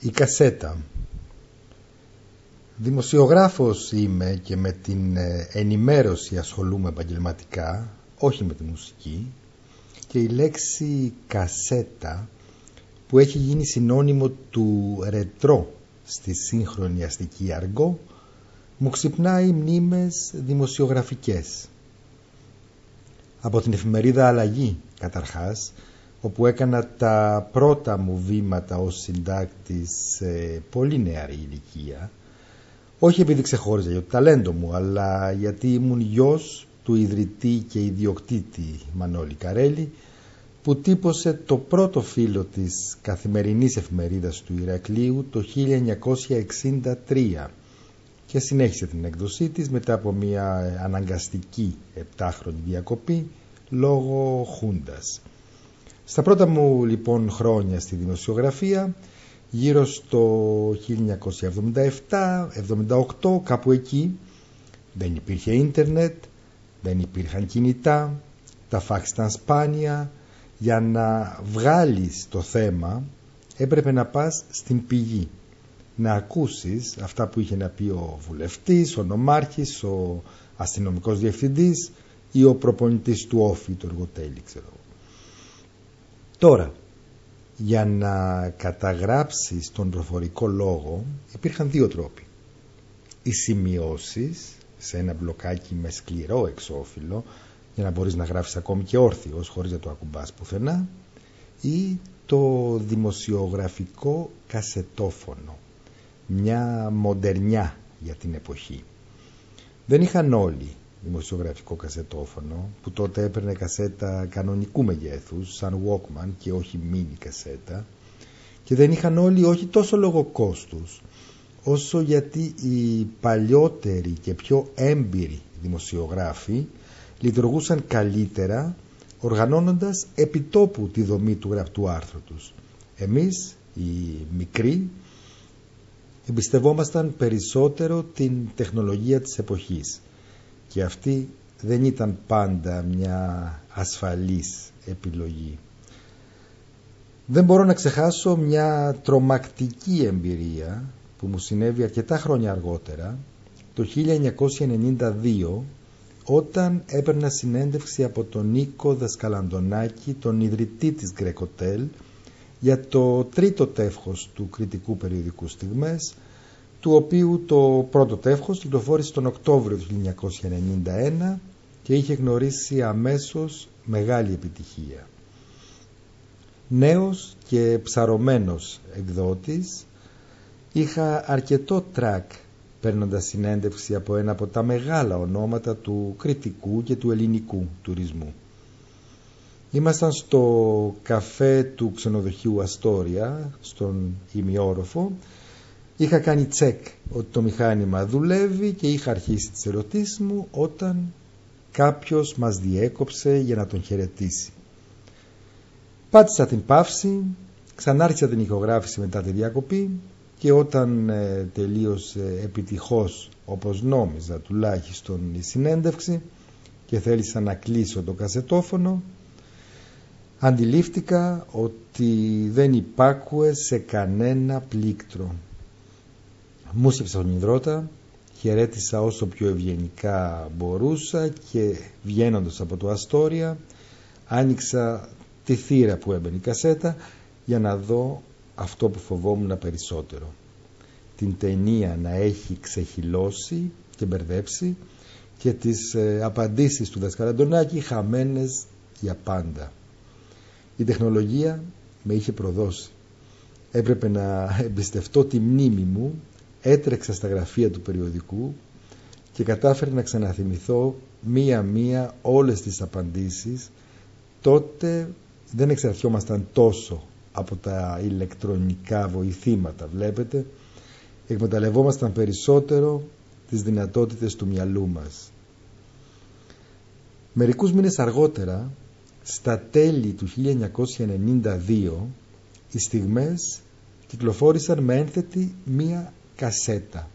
[0.00, 0.76] Η κασέτα.
[2.76, 7.88] Δημοσιογράφος είμαι και με την ε, ενημέρωση ασχολούμαι επαγγελματικά,
[8.18, 9.32] όχι με τη μουσική
[10.06, 12.28] και η λέξη κασέτα
[13.08, 15.72] που έχει γίνει συνώνυμο του ρετρό
[16.04, 17.98] στη σύγχρονη αστική αργό
[18.78, 21.68] μου ξυπνάει μνήμες δημοσιογραφικές.
[23.40, 25.72] Από την εφημερίδα Αλλαγή καταρχάς
[26.20, 32.10] όπου έκανα τα πρώτα μου βήματα ως συντάκτης σε πολύ νεαρή ηλικία
[32.98, 38.80] όχι επειδή ξεχώριζα για το ταλέντο μου αλλά γιατί ήμουν γιος του ιδρυτή και ιδιοκτήτη
[38.92, 39.92] Μανώλη Καρέλη
[40.62, 45.44] που τύπωσε το πρώτο φύλλο της καθημερινής εφημερίδας του Ηρακλείου το
[47.06, 47.46] 1963
[48.26, 53.26] και συνέχισε την έκδοσή της μετά από μια αναγκαστική επτάχρονη διακοπή
[53.68, 55.20] λόγω χούντας.
[56.10, 58.94] Στα πρώτα μου λοιπόν χρόνια στη δημοσιογραφία,
[59.50, 60.70] γύρω στο
[62.10, 64.18] 1977-78 κάπου εκεί,
[64.92, 66.14] δεν υπήρχε ίντερνετ,
[66.82, 68.20] δεν υπήρχαν κινητά,
[68.68, 70.10] τα φάξ ήταν σπάνια,
[70.58, 73.02] για να βγάλεις το θέμα
[73.56, 75.28] έπρεπε να πας στην πηγή.
[75.96, 80.22] Να ακούσεις αυτά που είχε να πει ο βουλευτής, ο νομάρχης, ο
[80.56, 81.90] αστυνομικός διευθυντής
[82.32, 84.78] ή ο προπονητής του όφη, του εργοτέλη ξέρω
[86.38, 86.72] Τώρα,
[87.56, 92.22] για να καταγράψεις τον προφορικό λόγο υπήρχαν δύο τρόποι.
[93.22, 97.24] Οι σημειώσεις σε ένα μπλοκάκι με σκληρό εξώφυλλο
[97.74, 100.88] για να μπορείς να γράφεις ακόμη και όρθιος χωρίς να το ακουμπάς πουθενά
[101.60, 105.58] ή το δημοσιογραφικό κασετόφωνο
[106.26, 108.84] μια μοντερνιά για την εποχή
[109.86, 116.80] δεν είχαν όλοι δημοσιογραφικό κασετόφωνο που τότε έπαιρνε κασέτα κανονικού μεγέθους σαν Walkman και όχι
[116.92, 117.86] mini κασέτα
[118.64, 121.00] και δεν είχαν όλοι όχι τόσο λόγω κόστους
[121.62, 126.66] όσο γιατί οι παλιότεροι και πιο έμπειροι δημοσιογράφοι
[127.20, 128.76] λειτουργούσαν καλύτερα
[129.20, 132.52] οργανώνοντας επιτόπου τη δομή του γραπτού άρθρου τους.
[132.96, 134.88] Εμείς, οι μικροί,
[136.28, 140.00] εμπιστευόμασταν περισσότερο την τεχνολογία της εποχής
[140.68, 141.28] και αυτή
[141.62, 145.58] δεν ήταν πάντα μια ασφαλής επιλογή.
[147.26, 150.84] Δεν μπορώ να ξεχάσω μια τρομακτική εμπειρία
[151.18, 153.18] που μου συνέβη αρκετά χρόνια αργότερα,
[153.74, 155.62] το 1992,
[156.24, 161.86] όταν έπαιρνα συνέντευξη από τον Νίκο Δασκαλαντονάκη, τον ιδρυτή της Γκρεκοτέλ,
[162.60, 166.14] για το τρίτο τεύχος του κριτικού περιοδικού Στιγμές,
[166.80, 170.14] του οποίου το πρώτο τεύχος κυκλοφόρησε τον Οκτώβριο του
[171.34, 171.38] 1991
[171.82, 175.06] και είχε γνωρίσει αμέσως μεγάλη επιτυχία.
[176.68, 179.86] Νέος και ψαρωμένος εκδότης,
[180.72, 182.30] είχα αρκετό τρακ
[182.80, 188.34] παίρνοντας συνέντευξη από ένα από τα μεγάλα ονόματα του κριτικού και του ελληνικού τουρισμού.
[189.70, 195.12] Ήμασταν στο καφέ του ξενοδοχείου Αστόρια, στον ημιόροφο.
[196.00, 201.12] Είχα κάνει τσεκ ότι το μηχάνημα δουλεύει και είχα αρχίσει τις ερωτήσεις μου όταν
[201.72, 204.50] κάποιος μας διέκοψε για να τον χαιρετήσει.
[206.10, 207.22] Πάτησα την παύση,
[207.74, 209.90] ξανάρχισα την ηχογράφηση μετά τη διακοπή
[210.38, 216.22] και όταν ε, τελείωσε επιτυχώς όπως νόμιζα τουλάχιστον η συνέντευξη
[216.86, 219.02] και θέλησα να κλείσω το κασετόφωνο
[220.38, 225.34] αντιλήφθηκα ότι δεν υπάκουε σε κανένα πλήκτρο.
[226.72, 227.90] Μούσεψα τον υδρότα,
[228.38, 233.58] χαιρέτησα όσο πιο ευγενικά μπορούσα και βγαίνοντας από το Αστόρια
[234.26, 235.08] άνοιξα
[235.44, 236.96] τη θύρα που έμπαινε η κασέτα
[237.44, 238.22] για να δω
[238.54, 240.32] αυτό που φοβόμουν περισσότερο.
[241.16, 244.76] Την ταινία να έχει ξεχυλώσει και μπερδέψει
[245.38, 248.64] και τις ε, απαντήσεις του Δασκαλαντονάκη χαμένες
[249.00, 249.72] για πάντα.
[250.76, 251.62] Η τεχνολογία
[252.02, 252.90] με είχε προδώσει.
[253.70, 256.22] Έπρεπε να εμπιστευτώ τη μνήμη μου,
[256.62, 258.54] έτρεξα στα γραφεία του περιοδικού
[259.32, 263.70] και κατάφερε να ξαναθυμηθώ μία-μία όλες τις απαντήσεις.
[264.40, 265.08] Τότε
[265.52, 267.02] δεν εξαρτιόμασταν τόσο
[267.32, 270.46] από τα ηλεκτρονικά βοηθήματα βλέπετε
[271.26, 273.02] εκμεταλλευόμασταν περισσότερο
[273.50, 275.30] τις δυνατότητες του μυαλού μας
[277.32, 278.70] μερικούς μήνες αργότερα
[279.22, 281.90] στα τέλη του 1992
[282.72, 283.60] οι στιγμές
[284.06, 287.08] κυκλοφόρησαν με ένθετη μία κασέτα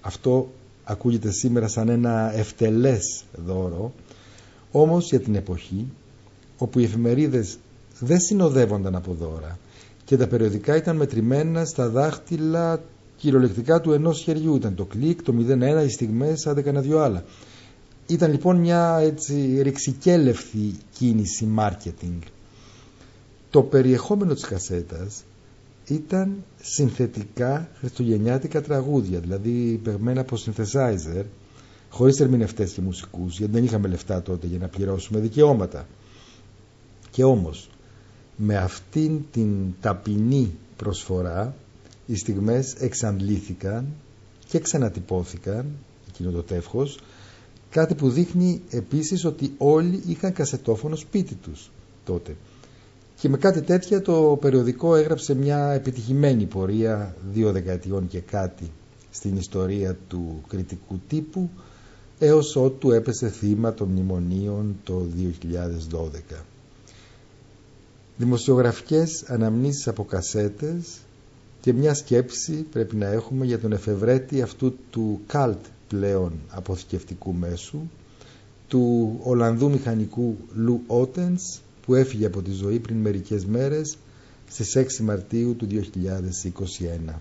[0.00, 0.50] αυτό
[0.84, 3.92] ακούγεται σήμερα σαν ένα ευτελές δώρο
[4.72, 5.86] όμως για την εποχή
[6.58, 7.58] όπου οι εφημερίδες
[8.00, 9.58] δεν συνοδεύονταν από δώρα
[10.04, 12.80] και τα περιοδικά ήταν μετρημένα στα δάχτυλα
[13.18, 14.54] κυριολεκτικά του ενός χεριού.
[14.54, 17.24] Ήταν το κλικ, το 01, οι στιγμές, άντε κανένα δυο άλλα.
[18.06, 22.18] Ήταν λοιπόν μια έτσι ρηξικέλευθη κίνηση marketing.
[23.50, 25.24] Το περιεχόμενο της κασέτας
[25.88, 31.24] ήταν συνθετικά χριστουγεννιάτικα τραγούδια, δηλαδή παιγμένα από synthesizer,
[31.90, 35.86] χωρίς ερμηνευτές και μουσικούς, γιατί δεν είχαμε λεφτά τότε για να πληρώσουμε δικαιώματα.
[37.10, 37.70] Και όμως,
[38.36, 41.54] με αυτήν την ταπεινή προσφορά,
[42.06, 43.86] οι στιγμές εξαντλήθηκαν
[44.48, 45.66] και ξανατυπώθηκαν,
[46.08, 46.98] εκείνο το τεύχος,
[47.70, 51.70] κάτι που δείχνει επίσης ότι όλοι είχαν κασετόφωνο σπίτι τους
[52.04, 52.36] τότε.
[53.20, 58.70] Και με κάτι τέτοια το περιοδικό έγραψε μια επιτυχημένη πορεία δύο δεκαετιών και κάτι
[59.10, 61.50] στην ιστορία του κριτικού τύπου
[62.18, 65.06] έως ότου έπεσε θύμα των μνημονίων το
[66.30, 66.36] 2012.
[68.16, 70.98] Δημοσιογραφικές αναμνήσεις από κασέτες
[71.60, 77.78] και μια σκέψη πρέπει να έχουμε για τον εφευρέτη αυτού του καλτ πλέον αποθηκευτικού μέσου
[78.68, 83.96] του Ολλανδού μηχανικού Λου Ότενς που έφυγε από τη ζωή πριν μερικές μέρες
[84.50, 85.66] στις 6 Μαρτίου του
[87.08, 87.14] 2021.